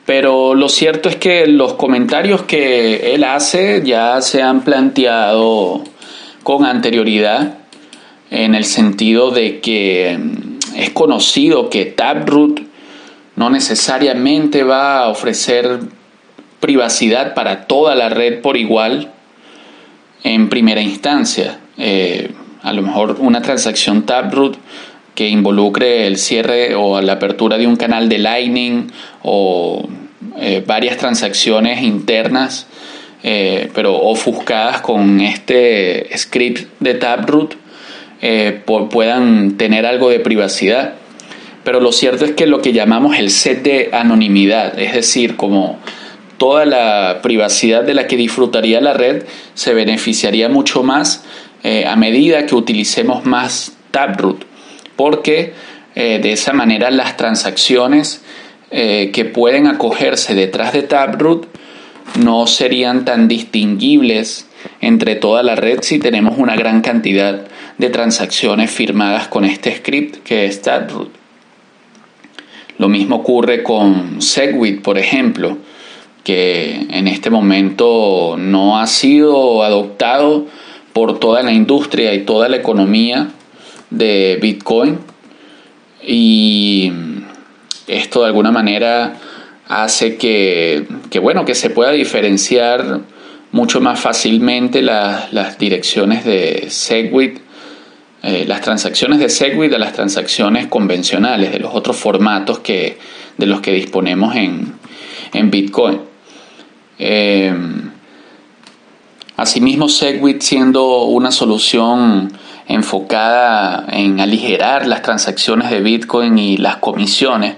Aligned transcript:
pero 0.05 0.53
lo 0.55 0.69
cierto 0.69 1.09
es 1.09 1.15
que 1.15 1.47
los 1.47 1.73
comentarios 1.73 2.43
que 2.43 3.13
él 3.13 3.23
hace 3.23 3.81
ya 3.85 4.21
se 4.21 4.41
han 4.41 4.63
planteado 4.63 5.83
con 6.43 6.65
anterioridad 6.65 7.59
en 8.29 8.55
el 8.55 8.65
sentido 8.65 9.31
de 9.31 9.59
que 9.59 10.17
mm, 10.19 10.77
es 10.77 10.89
conocido 10.89 11.69
que 11.69 11.85
Taproot 11.85 12.61
no 13.35 13.49
necesariamente 13.49 14.63
va 14.63 14.99
a 14.99 15.09
ofrecer 15.09 15.79
privacidad 16.59 17.33
para 17.33 17.67
toda 17.67 17.95
la 17.95 18.09
red 18.09 18.41
por 18.41 18.57
igual 18.57 19.11
en 20.23 20.49
primera 20.49 20.81
instancia. 20.81 21.59
Eh, 21.77 22.31
a 22.61 22.71
lo 22.73 22.81
mejor 22.81 23.17
una 23.19 23.41
transacción 23.41 24.03
Taproot 24.03 24.57
que 25.15 25.27
involucre 25.27 26.07
el 26.07 26.17
cierre 26.17 26.75
o 26.75 27.01
la 27.01 27.13
apertura 27.13 27.57
de 27.57 27.67
un 27.67 27.75
canal 27.75 28.09
de 28.09 28.17
Lightning 28.17 28.91
o 29.21 29.87
eh, 30.39 30.63
varias 30.65 30.97
transacciones 30.97 31.81
internas, 31.83 32.67
eh, 33.23 33.69
pero 33.75 33.95
ofuscadas 33.95 34.81
con 34.81 35.21
este 35.21 36.09
script 36.17 36.67
de 36.79 36.95
Taproot, 36.95 37.55
eh, 38.21 38.61
puedan 38.65 39.57
tener 39.57 39.85
algo 39.85 40.09
de 40.09 40.19
privacidad. 40.19 40.95
Pero 41.63 41.79
lo 41.79 41.91
cierto 41.91 42.25
es 42.25 42.31
que 42.31 42.47
lo 42.47 42.61
que 42.61 42.73
llamamos 42.73 43.17
el 43.17 43.29
set 43.29 43.63
de 43.63 43.89
anonimidad, 43.93 44.77
es 44.79 44.93
decir, 44.93 45.35
como 45.35 45.79
toda 46.37 46.65
la 46.65 47.19
privacidad 47.21 47.83
de 47.83 47.93
la 47.93 48.07
que 48.07 48.17
disfrutaría 48.17 48.81
la 48.81 48.93
red, 48.93 49.23
se 49.53 49.73
beneficiaría 49.73 50.49
mucho 50.49 50.83
más 50.83 51.23
a 51.87 51.95
medida 51.95 52.45
que 52.45 52.55
utilicemos 52.55 53.23
más 53.23 53.77
Taproot, 53.91 54.43
porque 54.95 55.53
de 55.95 56.31
esa 56.31 56.53
manera 56.53 56.89
las 56.89 57.17
transacciones 57.17 58.23
eh, 58.75 59.11
que 59.13 59.23
pueden 59.23 59.67
acogerse 59.67 60.33
detrás 60.33 60.73
de 60.73 60.81
Taproot 60.81 61.45
no 62.19 62.47
serían 62.47 63.05
tan 63.05 63.27
distinguibles 63.27 64.47
entre 64.81 65.15
toda 65.15 65.43
la 65.43 65.53
red 65.53 65.81
si 65.83 65.99
tenemos 65.99 66.39
una 66.39 66.55
gran 66.55 66.81
cantidad 66.81 67.45
de 67.77 67.89
transacciones 67.91 68.71
firmadas 68.71 69.27
con 69.27 69.45
este 69.45 69.75
script 69.75 70.23
que 70.23 70.47
es 70.47 70.63
Taproot. 70.63 71.11
Lo 72.79 72.89
mismo 72.89 73.17
ocurre 73.17 73.61
con 73.61 74.23
Segwit, 74.23 74.81
por 74.81 74.97
ejemplo, 74.97 75.59
que 76.23 76.87
en 76.89 77.07
este 77.07 77.29
momento 77.29 78.37
no 78.39 78.79
ha 78.79 78.87
sido 78.87 79.61
adoptado 79.61 80.47
por 80.93 81.19
toda 81.19 81.43
la 81.43 81.53
industria 81.53 82.15
y 82.15 82.21
toda 82.21 82.49
la 82.49 82.57
economía 82.57 83.29
de 83.93 84.39
Bitcoin. 84.41 84.99
Y 86.05 86.91
esto 87.87 88.21
de 88.21 88.27
alguna 88.27 88.51
manera 88.51 89.15
hace 89.67 90.17
que, 90.17 90.85
bueno, 91.21 91.45
que 91.45 91.55
se 91.55 91.69
pueda 91.69 91.91
diferenciar 91.91 93.01
mucho 93.51 93.79
más 93.79 93.99
fácilmente 93.99 94.81
las 94.81 95.57
direcciones 95.57 96.25
de 96.25 96.65
Segwit, 96.69 97.39
eh, 98.23 98.45
las 98.47 98.61
transacciones 98.61 99.19
de 99.19 99.29
Segwit 99.29 99.71
de 99.71 99.79
las 99.79 99.93
transacciones 99.93 100.67
convencionales, 100.67 101.51
de 101.51 101.59
los 101.59 101.73
otros 101.73 101.95
formatos 101.95 102.59
que, 102.59 102.97
de 103.37 103.45
los 103.45 103.61
que 103.61 103.71
disponemos 103.71 104.35
en, 104.35 104.81
Bitcoin. 105.49 105.99
Eh, 106.99 107.53
asimismo, 109.35 109.89
Segwit 109.89 110.41
siendo 110.41 111.03
una 111.05 111.31
solución 111.31 112.31
enfocada 112.67 113.85
en 113.91 114.19
aligerar 114.19 114.87
las 114.87 115.01
transacciones 115.01 115.69
de 115.69 115.81
Bitcoin 115.81 116.37
y 116.37 116.57
las 116.57 116.77
comisiones, 116.77 117.55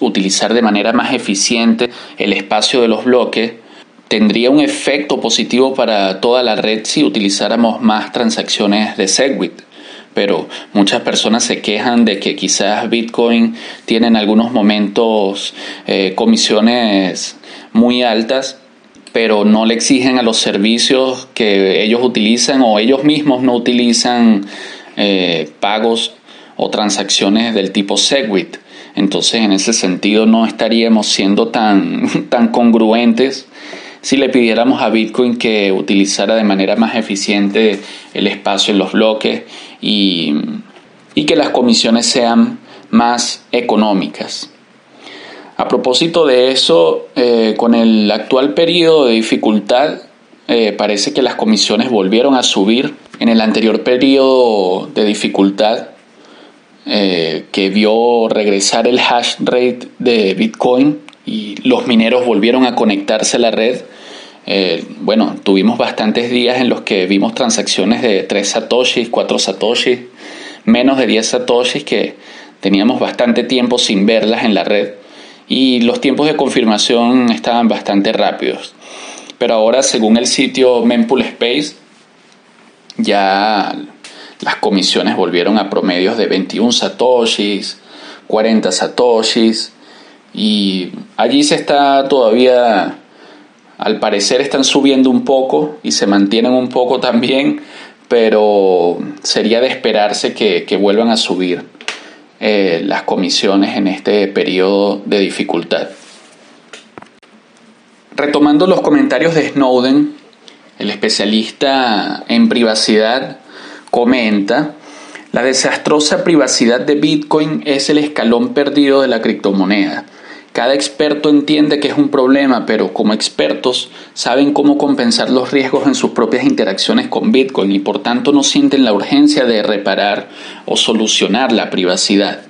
utilizar 0.00 0.54
de 0.54 0.62
manera 0.62 0.92
más 0.92 1.12
eficiente 1.12 1.90
el 2.16 2.32
espacio 2.32 2.80
de 2.80 2.88
los 2.88 3.04
bloques, 3.04 3.52
tendría 4.08 4.50
un 4.50 4.60
efecto 4.60 5.20
positivo 5.20 5.74
para 5.74 6.20
toda 6.20 6.42
la 6.42 6.56
red 6.56 6.80
si 6.84 7.04
utilizáramos 7.04 7.80
más 7.80 8.12
transacciones 8.12 8.96
de 8.96 9.08
Segwit. 9.08 9.62
Pero 10.14 10.48
muchas 10.72 11.02
personas 11.02 11.44
se 11.44 11.60
quejan 11.60 12.04
de 12.04 12.18
que 12.18 12.34
quizás 12.34 12.88
Bitcoin 12.88 13.54
tiene 13.84 14.08
en 14.08 14.16
algunos 14.16 14.52
momentos 14.52 15.54
eh, 15.86 16.14
comisiones 16.16 17.36
muy 17.72 18.02
altas 18.02 18.58
pero 19.12 19.44
no 19.44 19.64
le 19.66 19.74
exigen 19.74 20.18
a 20.18 20.22
los 20.22 20.38
servicios 20.38 21.28
que 21.34 21.82
ellos 21.82 22.00
utilizan 22.02 22.62
o 22.62 22.78
ellos 22.78 23.04
mismos 23.04 23.42
no 23.42 23.54
utilizan 23.54 24.46
eh, 24.96 25.50
pagos 25.60 26.14
o 26.56 26.70
transacciones 26.70 27.54
del 27.54 27.72
tipo 27.72 27.96
Segwit. 27.96 28.56
Entonces, 28.94 29.42
en 29.42 29.52
ese 29.52 29.72
sentido, 29.72 30.26
no 30.26 30.44
estaríamos 30.44 31.06
siendo 31.06 31.48
tan, 31.48 32.08
tan 32.28 32.48
congruentes 32.48 33.46
si 34.00 34.16
le 34.16 34.28
pidiéramos 34.28 34.80
a 34.82 34.90
Bitcoin 34.90 35.36
que 35.36 35.72
utilizara 35.72 36.34
de 36.36 36.44
manera 36.44 36.76
más 36.76 36.94
eficiente 36.94 37.80
el 38.14 38.26
espacio 38.26 38.72
en 38.72 38.78
los 38.78 38.92
bloques 38.92 39.42
y, 39.80 40.34
y 41.14 41.24
que 41.24 41.36
las 41.36 41.50
comisiones 41.50 42.06
sean 42.06 42.58
más 42.90 43.44
económicas. 43.52 44.50
A 45.58 45.66
propósito 45.66 46.24
de 46.24 46.52
eso, 46.52 47.08
eh, 47.16 47.54
con 47.56 47.74
el 47.74 48.08
actual 48.12 48.54
periodo 48.54 49.06
de 49.06 49.14
dificultad, 49.14 50.02
eh, 50.46 50.70
parece 50.70 51.12
que 51.12 51.20
las 51.20 51.34
comisiones 51.34 51.90
volvieron 51.90 52.36
a 52.36 52.44
subir. 52.44 52.94
En 53.18 53.28
el 53.28 53.40
anterior 53.40 53.82
periodo 53.82 54.86
de 54.94 55.04
dificultad, 55.04 55.88
eh, 56.86 57.46
que 57.50 57.70
vio 57.70 58.28
regresar 58.28 58.86
el 58.86 59.00
hash 59.00 59.34
rate 59.40 59.88
de 59.98 60.34
Bitcoin 60.34 61.00
y 61.26 61.56
los 61.68 61.88
mineros 61.88 62.24
volvieron 62.24 62.64
a 62.64 62.76
conectarse 62.76 63.36
a 63.38 63.40
la 63.40 63.50
red, 63.50 63.80
bueno, 65.00 65.34
tuvimos 65.42 65.76
bastantes 65.76 66.30
días 66.30 66.60
en 66.60 66.68
los 66.68 66.82
que 66.82 67.06
vimos 67.06 67.34
transacciones 67.34 68.00
de 68.00 68.22
3 68.22 68.48
satoshis, 68.48 69.08
4 69.08 69.38
satoshis, 69.40 69.98
menos 70.64 70.96
de 70.98 71.06
10 71.08 71.26
satoshis 71.26 71.82
que 71.82 72.14
teníamos 72.60 73.00
bastante 73.00 73.42
tiempo 73.42 73.76
sin 73.76 74.06
verlas 74.06 74.44
en 74.44 74.54
la 74.54 74.62
red 74.64 74.97
y 75.48 75.80
los 75.80 76.00
tiempos 76.00 76.26
de 76.26 76.36
confirmación 76.36 77.30
estaban 77.30 77.68
bastante 77.68 78.12
rápidos. 78.12 78.74
Pero 79.38 79.54
ahora, 79.54 79.82
según 79.82 80.16
el 80.16 80.26
sitio 80.26 80.84
Mempool 80.84 81.22
Space, 81.22 81.76
ya 82.96 83.74
las 84.40 84.56
comisiones 84.56 85.16
volvieron 85.16 85.58
a 85.58 85.70
promedios 85.70 86.16
de 86.16 86.26
21 86.26 86.72
satoshis, 86.72 87.78
40 88.26 88.70
satoshis, 88.72 89.72
y 90.34 90.90
allí 91.16 91.42
se 91.42 91.54
está 91.54 92.06
todavía, 92.08 92.98
al 93.78 93.98
parecer 94.00 94.40
están 94.40 94.64
subiendo 94.64 95.08
un 95.08 95.24
poco 95.24 95.78
y 95.82 95.92
se 95.92 96.06
mantienen 96.06 96.52
un 96.52 96.68
poco 96.68 97.00
también, 97.00 97.62
pero 98.08 98.98
sería 99.22 99.60
de 99.60 99.68
esperarse 99.68 100.34
que, 100.34 100.64
que 100.64 100.76
vuelvan 100.76 101.08
a 101.10 101.16
subir. 101.16 101.77
Eh, 102.40 102.82
las 102.84 103.02
comisiones 103.02 103.76
en 103.76 103.88
este 103.88 104.28
periodo 104.28 105.02
de 105.04 105.18
dificultad. 105.18 105.88
Retomando 108.14 108.66
los 108.66 108.80
comentarios 108.80 109.34
de 109.34 109.48
Snowden, 109.48 110.14
el 110.78 110.90
especialista 110.90 112.24
en 112.28 112.48
privacidad 112.48 113.38
comenta, 113.90 114.74
la 115.32 115.42
desastrosa 115.42 116.22
privacidad 116.22 116.80
de 116.80 116.94
Bitcoin 116.94 117.62
es 117.66 117.90
el 117.90 117.98
escalón 117.98 118.54
perdido 118.54 119.02
de 119.02 119.08
la 119.08 119.20
criptomoneda 119.20 120.04
cada 120.58 120.74
experto 120.74 121.30
entiende 121.30 121.78
que 121.78 121.86
es 121.86 121.96
un 121.96 122.08
problema, 122.08 122.66
pero 122.66 122.92
como 122.92 123.12
expertos 123.12 123.90
saben 124.12 124.52
cómo 124.52 124.76
compensar 124.76 125.30
los 125.30 125.52
riesgos 125.52 125.86
en 125.86 125.94
sus 125.94 126.10
propias 126.10 126.42
interacciones 126.42 127.06
con 127.06 127.30
Bitcoin 127.30 127.70
y 127.70 127.78
por 127.78 128.00
tanto 128.00 128.32
no 128.32 128.42
sienten 128.42 128.84
la 128.84 128.92
urgencia 128.92 129.44
de 129.44 129.62
reparar 129.62 130.30
o 130.66 130.76
solucionar 130.76 131.52
la 131.52 131.70
privacidad. 131.70 132.40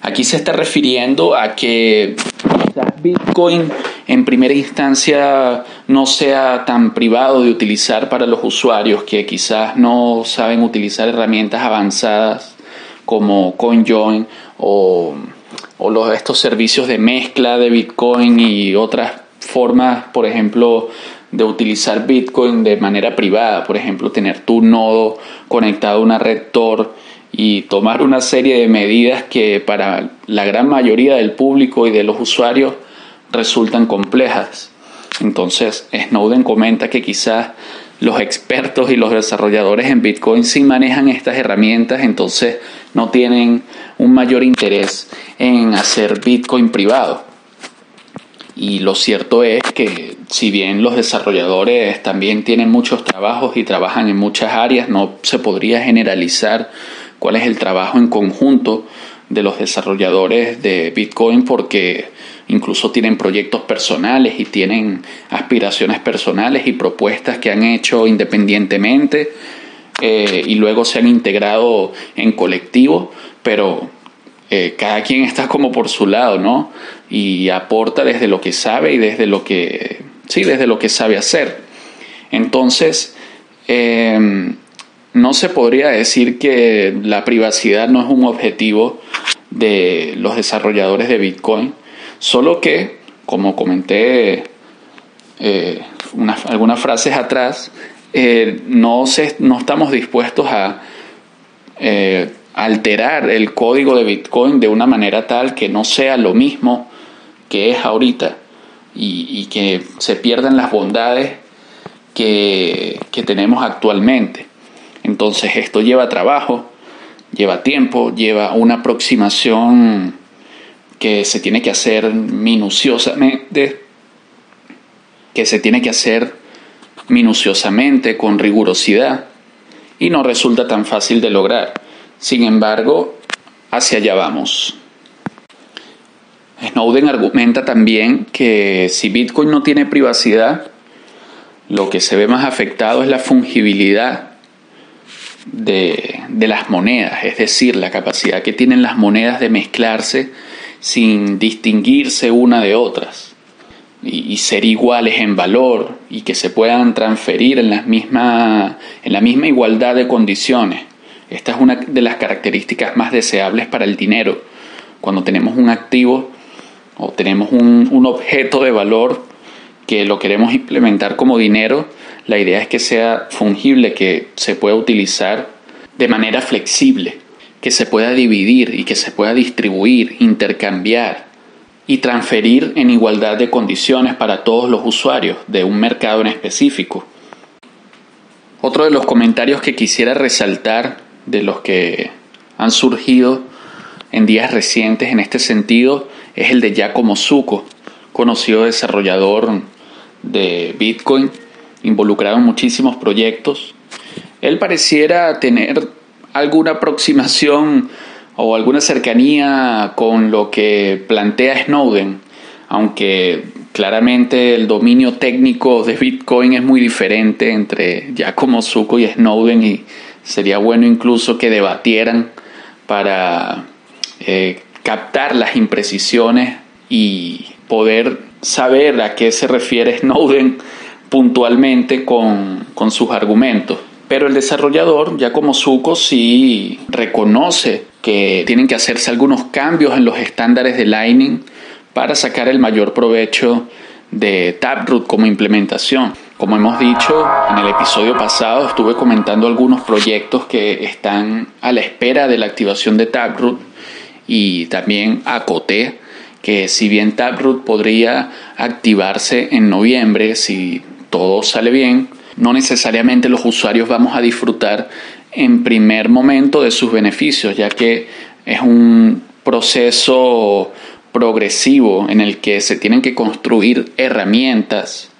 Aquí 0.00 0.24
se 0.24 0.34
está 0.34 0.50
refiriendo 0.50 1.36
a 1.36 1.54
que 1.54 2.16
Bitcoin 3.00 3.70
en 4.08 4.24
primera 4.24 4.54
instancia 4.54 5.62
no 5.86 6.06
sea 6.06 6.64
tan 6.64 6.92
privado 6.92 7.44
de 7.44 7.50
utilizar 7.52 8.08
para 8.08 8.26
los 8.26 8.40
usuarios 8.42 9.04
que 9.04 9.26
quizás 9.26 9.76
no 9.76 10.24
saben 10.24 10.60
utilizar 10.64 11.08
herramientas 11.08 11.62
avanzadas 11.62 12.56
como 13.04 13.56
CoinJoin 13.56 14.26
o 14.58 15.14
o 15.82 15.90
los, 15.90 16.14
estos 16.14 16.38
servicios 16.38 16.86
de 16.86 16.98
mezcla 16.98 17.58
de 17.58 17.68
Bitcoin 17.68 18.38
y 18.38 18.76
otras 18.76 19.14
formas, 19.40 20.04
por 20.12 20.26
ejemplo, 20.26 20.90
de 21.32 21.42
utilizar 21.42 22.06
Bitcoin 22.06 22.62
de 22.62 22.76
manera 22.76 23.16
privada, 23.16 23.64
por 23.64 23.76
ejemplo, 23.76 24.12
tener 24.12 24.40
tu 24.40 24.62
nodo 24.62 25.18
conectado 25.48 25.98
a 25.98 26.02
una 26.02 26.18
red 26.18 26.42
Tor 26.52 26.94
y 27.32 27.62
tomar 27.62 28.00
una 28.00 28.20
serie 28.20 28.60
de 28.60 28.68
medidas 28.68 29.24
que 29.24 29.58
para 29.58 30.10
la 30.26 30.44
gran 30.44 30.68
mayoría 30.68 31.16
del 31.16 31.32
público 31.32 31.88
y 31.88 31.90
de 31.90 32.04
los 32.04 32.20
usuarios 32.20 32.74
resultan 33.32 33.86
complejas. 33.86 34.70
Entonces, 35.20 35.88
Snowden 35.92 36.44
comenta 36.44 36.90
que 36.90 37.02
quizás 37.02 37.48
los 38.02 38.20
expertos 38.20 38.90
y 38.90 38.96
los 38.96 39.12
desarrolladores 39.12 39.86
en 39.86 40.02
Bitcoin 40.02 40.42
sí 40.42 40.64
manejan 40.64 41.08
estas 41.08 41.36
herramientas, 41.36 42.00
entonces 42.02 42.58
no 42.94 43.10
tienen 43.10 43.62
un 43.96 44.12
mayor 44.12 44.42
interés 44.42 45.08
en 45.38 45.72
hacer 45.74 46.20
Bitcoin 46.20 46.70
privado. 46.70 47.22
Y 48.56 48.80
lo 48.80 48.96
cierto 48.96 49.44
es 49.44 49.62
que 49.72 50.16
si 50.26 50.50
bien 50.50 50.82
los 50.82 50.96
desarrolladores 50.96 52.02
también 52.02 52.42
tienen 52.42 52.72
muchos 52.72 53.04
trabajos 53.04 53.56
y 53.56 53.62
trabajan 53.62 54.08
en 54.08 54.16
muchas 54.16 54.52
áreas, 54.52 54.88
no 54.88 55.12
se 55.22 55.38
podría 55.38 55.80
generalizar 55.80 56.72
cuál 57.20 57.36
es 57.36 57.46
el 57.46 57.56
trabajo 57.56 57.98
en 57.98 58.08
conjunto 58.08 58.84
de 59.32 59.42
los 59.42 59.58
desarrolladores 59.58 60.62
de 60.62 60.92
Bitcoin 60.94 61.44
porque 61.44 62.10
incluso 62.48 62.90
tienen 62.90 63.16
proyectos 63.16 63.62
personales 63.62 64.38
y 64.38 64.44
tienen 64.44 65.02
aspiraciones 65.30 66.00
personales 66.00 66.66
y 66.66 66.72
propuestas 66.72 67.38
que 67.38 67.50
han 67.50 67.62
hecho 67.62 68.06
independientemente 68.06 69.32
eh, 70.02 70.42
y 70.46 70.56
luego 70.56 70.84
se 70.84 70.98
han 70.98 71.06
integrado 71.06 71.92
en 72.14 72.32
colectivo, 72.32 73.12
pero 73.42 73.88
eh, 74.50 74.74
cada 74.76 75.02
quien 75.02 75.24
está 75.24 75.48
como 75.48 75.72
por 75.72 75.88
su 75.88 76.06
lado, 76.06 76.38
¿no? 76.38 76.70
Y 77.08 77.48
aporta 77.48 78.04
desde 78.04 78.28
lo 78.28 78.40
que 78.40 78.52
sabe 78.52 78.92
y 78.92 78.98
desde 78.98 79.26
lo 79.26 79.44
que, 79.44 80.00
sí, 80.28 80.44
desde 80.44 80.66
lo 80.66 80.78
que 80.78 80.88
sabe 80.88 81.16
hacer. 81.16 81.60
Entonces, 82.30 83.16
em, 83.66 84.56
no 85.14 85.34
se 85.34 85.48
podría 85.48 85.88
decir 85.88 86.38
que 86.38 86.96
la 87.02 87.24
privacidad 87.24 87.88
no 87.88 88.00
es 88.02 88.08
un 88.08 88.24
objetivo 88.24 89.00
de 89.50 90.14
los 90.16 90.36
desarrolladores 90.36 91.08
de 91.08 91.18
Bitcoin, 91.18 91.74
solo 92.18 92.60
que, 92.60 92.98
como 93.26 93.54
comenté 93.54 94.44
eh, 95.38 95.82
algunas 96.46 96.80
frases 96.80 97.14
atrás, 97.14 97.70
eh, 98.14 98.60
no, 98.66 99.06
se, 99.06 99.36
no 99.38 99.58
estamos 99.58 99.90
dispuestos 99.90 100.46
a 100.48 100.82
alterar 102.54 103.28
el 103.28 103.54
código 103.54 103.96
de 103.96 104.04
Bitcoin 104.04 104.60
de 104.60 104.68
una 104.68 104.86
manera 104.86 105.26
tal 105.26 105.54
que 105.54 105.68
no 105.68 105.82
sea 105.84 106.16
lo 106.16 106.32
mismo 106.32 106.88
que 107.48 107.70
es 107.70 107.84
ahorita 107.84 108.36
y, 108.94 109.46
que 109.46 109.82
se 109.98 110.14
pierdan 110.16 110.56
las 110.56 110.70
bondades 110.70 111.32
que 112.14 113.00
tenemos 113.26 113.64
actualmente. 113.64 114.51
Entonces 115.12 115.56
esto 115.56 115.82
lleva 115.82 116.08
trabajo, 116.08 116.70
lleva 117.36 117.62
tiempo, 117.62 118.14
lleva 118.14 118.54
una 118.54 118.76
aproximación 118.76 120.14
que 120.98 121.26
se 121.26 121.38
tiene 121.38 121.60
que 121.60 121.70
hacer 121.70 122.14
minuciosamente, 122.14 123.82
que 125.34 125.44
se 125.44 125.58
tiene 125.58 125.82
que 125.82 125.90
hacer 125.90 126.34
minuciosamente, 127.08 128.16
con 128.16 128.38
rigurosidad, 128.38 129.26
y 129.98 130.08
no 130.08 130.22
resulta 130.22 130.66
tan 130.66 130.86
fácil 130.86 131.20
de 131.20 131.28
lograr. 131.28 131.74
Sin 132.18 132.44
embargo, 132.44 133.18
hacia 133.70 133.98
allá 133.98 134.14
vamos. 134.14 134.78
Snowden 136.70 137.10
argumenta 137.10 137.66
también 137.66 138.24
que 138.32 138.88
si 138.88 139.10
Bitcoin 139.10 139.50
no 139.50 139.62
tiene 139.62 139.84
privacidad, 139.84 140.70
lo 141.68 141.90
que 141.90 142.00
se 142.00 142.16
ve 142.16 142.28
más 142.28 142.46
afectado 142.46 143.02
es 143.02 143.10
la 143.10 143.18
fungibilidad 143.18 144.31
de, 145.46 146.20
las 146.38 146.70
monedas, 146.70 147.24
es 147.24 147.38
decir, 147.38 147.76
la 147.76 147.90
capacidad 147.90 148.42
que 148.42 148.52
tienen 148.52 148.82
las 148.82 148.96
monedas 148.96 149.40
de 149.40 149.48
mezclarse 149.48 150.30
sin 150.80 151.38
distinguirse 151.38 152.30
una 152.30 152.60
de 152.60 152.74
otras 152.74 153.34
y, 154.02 154.36
ser 154.38 154.64
iguales 154.64 155.18
en 155.18 155.36
valor 155.36 155.98
y 156.10 156.22
que 156.22 156.34
se 156.34 156.50
puedan 156.50 156.94
transferir 156.94 157.58
en, 157.58 157.70
las 157.70 157.84
en 157.86 159.12
la 159.12 159.20
misma 159.20 159.46
igualdad 159.46 159.94
de 159.94 160.08
condiciones. 160.08 160.80
Esta 161.30 161.52
es 161.52 161.58
una 161.60 161.76
de 161.76 162.02
las 162.02 162.16
características 162.16 162.96
más 162.96 163.12
deseables 163.12 163.66
para 163.66 163.84
el 163.84 163.96
dinero. 163.96 164.42
Cuando 165.00 165.24
tenemos 165.24 165.56
un 165.56 165.70
activo 165.70 166.30
o 166.98 167.10
tenemos 167.10 167.52
un, 167.52 168.06
objeto 168.06 168.62
de 168.62 168.70
valor 168.70 169.24
que 169.86 170.04
lo 170.04 170.18
queremos 170.18 170.52
implementar 170.52 171.16
como 171.16 171.38
dinero, 171.38 171.86
la 172.26 172.38
idea 172.38 172.60
es 172.60 172.68
que 172.68 172.78
sea 172.78 173.28
fungible, 173.30 173.94
que 173.94 174.28
se 174.36 174.54
pueda 174.54 174.74
utilizar 174.76 175.48
de 175.98 176.08
manera 176.08 176.40
flexible, 176.40 177.18
que 177.60 177.70
se 177.70 177.86
pueda 177.86 178.12
dividir 178.12 178.74
y 178.74 178.84
que 178.84 178.96
se 178.96 179.10
pueda 179.10 179.34
distribuir, 179.34 180.16
intercambiar 180.20 181.26
y 181.86 181.98
transferir 181.98 182.72
en 182.76 182.90
igualdad 182.90 183.36
de 183.36 183.50
condiciones 183.50 184.14
para 184.14 184.44
todos 184.44 184.70
los 184.70 184.82
usuarios 184.84 185.38
de 185.48 185.64
un 185.64 185.76
mercado 185.76 186.20
en 186.20 186.28
específico. 186.28 187.04
Otro 188.60 188.84
de 188.84 188.90
los 188.90 189.04
comentarios 189.04 189.60
que 189.60 189.74
quisiera 189.74 190.14
resaltar 190.14 190.98
de 191.26 191.42
los 191.42 191.60
que 191.60 192.10
han 192.58 192.70
surgido 192.70 193.42
en 194.12 194.26
días 194.26 194.52
recientes 194.52 195.10
en 195.10 195.18
este 195.18 195.40
sentido 195.40 196.08
es 196.36 196.50
el 196.50 196.60
de 196.60 196.72
Giacomo 196.72 197.16
Zucco, 197.16 197.64
conocido 198.12 198.64
desarrollador 198.64 199.62
de 200.22 200.76
Bitcoin, 200.78 201.30
involucrado 201.82 202.36
en 202.36 202.44
muchísimos 202.44 202.96
proyectos. 202.96 203.74
Él 204.40 204.58
pareciera 204.58 205.40
tener 205.40 205.88
alguna 206.32 206.72
aproximación 206.72 207.88
o 208.36 208.56
alguna 208.56 208.80
cercanía 208.80 209.92
con 209.94 210.30
lo 210.30 210.50
que 210.50 211.04
plantea 211.06 211.64
Snowden, 211.64 212.20
aunque 212.68 213.44
claramente 213.72 214.54
el 214.54 214.66
dominio 214.66 215.14
técnico 215.14 215.84
de 215.84 215.96
Bitcoin 215.96 216.54
es 216.54 216.62
muy 216.62 216.80
diferente 216.80 217.52
entre 217.52 218.12
Giacomo 218.14 218.62
Zucco 218.62 218.98
y 218.98 219.06
Snowden 219.06 219.62
y 219.62 219.84
Sería 220.22 220.58
bueno 220.58 220.86
incluso 220.86 221.36
que 221.36 221.50
debatieran 221.50 222.30
para 222.86 223.64
eh, 224.20 224.62
captar 224.82 225.34
las 225.34 225.56
imprecisiones 225.56 226.58
y 226.88 227.46
poder 227.68 228.18
saber 228.40 229.00
a 229.00 229.14
qué 229.14 229.32
se 229.32 229.48
refiere 229.48 229.98
Snowden 229.98 230.58
puntualmente 231.12 232.06
con, 232.06 232.68
con 232.72 232.90
sus 232.90 233.10
argumentos. 233.10 233.76
Pero 234.08 234.28
el 234.28 234.32
desarrollador, 234.32 235.18
ya 235.18 235.30
como 235.30 235.52
Zuko, 235.52 235.94
sí 235.94 236.80
reconoce 236.88 237.84
que 238.00 238.44
tienen 238.46 238.66
que 238.66 238.74
hacerse 238.74 239.10
algunos 239.10 239.44
cambios 239.44 239.94
en 239.94 240.06
los 240.06 240.16
estándares 240.16 240.78
de 240.78 240.86
Lightning 240.86 241.44
para 241.92 242.14
sacar 242.14 242.48
el 242.48 242.58
mayor 242.58 242.94
provecho 242.94 243.68
de 244.10 244.56
Taproot 244.58 245.06
como 245.06 245.26
implementación. 245.26 246.14
Como 246.38 246.56
hemos 246.56 246.78
dicho 246.78 247.26
en 247.50 247.58
el 247.58 247.68
episodio 247.68 248.16
pasado, 248.16 248.66
estuve 248.66 248.94
comentando 248.94 249.46
algunos 249.46 249.82
proyectos 249.82 250.46
que 250.46 250.82
están 250.82 251.48
a 251.60 251.72
la 251.72 251.82
espera 251.82 252.26
de 252.26 252.38
la 252.38 252.46
activación 252.46 252.96
de 252.96 253.04
Taproot 253.04 253.60
y 254.26 254.64
también 254.66 255.20
acoté 255.26 256.00
que 256.40 256.68
si 256.68 256.88
bien 256.88 257.12
Taproot 257.12 257.64
podría 257.64 258.30
activarse 258.56 259.48
en 259.52 259.70
noviembre 259.70 260.34
si 260.34 260.82
todo 261.12 261.42
sale 261.42 261.70
bien, 261.70 262.08
no 262.36 262.54
necesariamente 262.54 263.28
los 263.28 263.44
usuarios 263.44 263.86
vamos 263.86 264.16
a 264.16 264.22
disfrutar 264.22 264.88
en 265.30 265.62
primer 265.62 266.08
momento 266.08 266.62
de 266.62 266.70
sus 266.70 266.90
beneficios, 266.90 267.54
ya 267.54 267.68
que 267.68 268.08
es 268.46 268.60
un 268.62 269.22
proceso 269.44 270.72
progresivo 271.12 272.06
en 272.08 272.22
el 272.22 272.38
que 272.38 272.62
se 272.62 272.76
tienen 272.76 273.02
que 273.02 273.14
construir 273.14 273.92
herramientas 273.98 275.10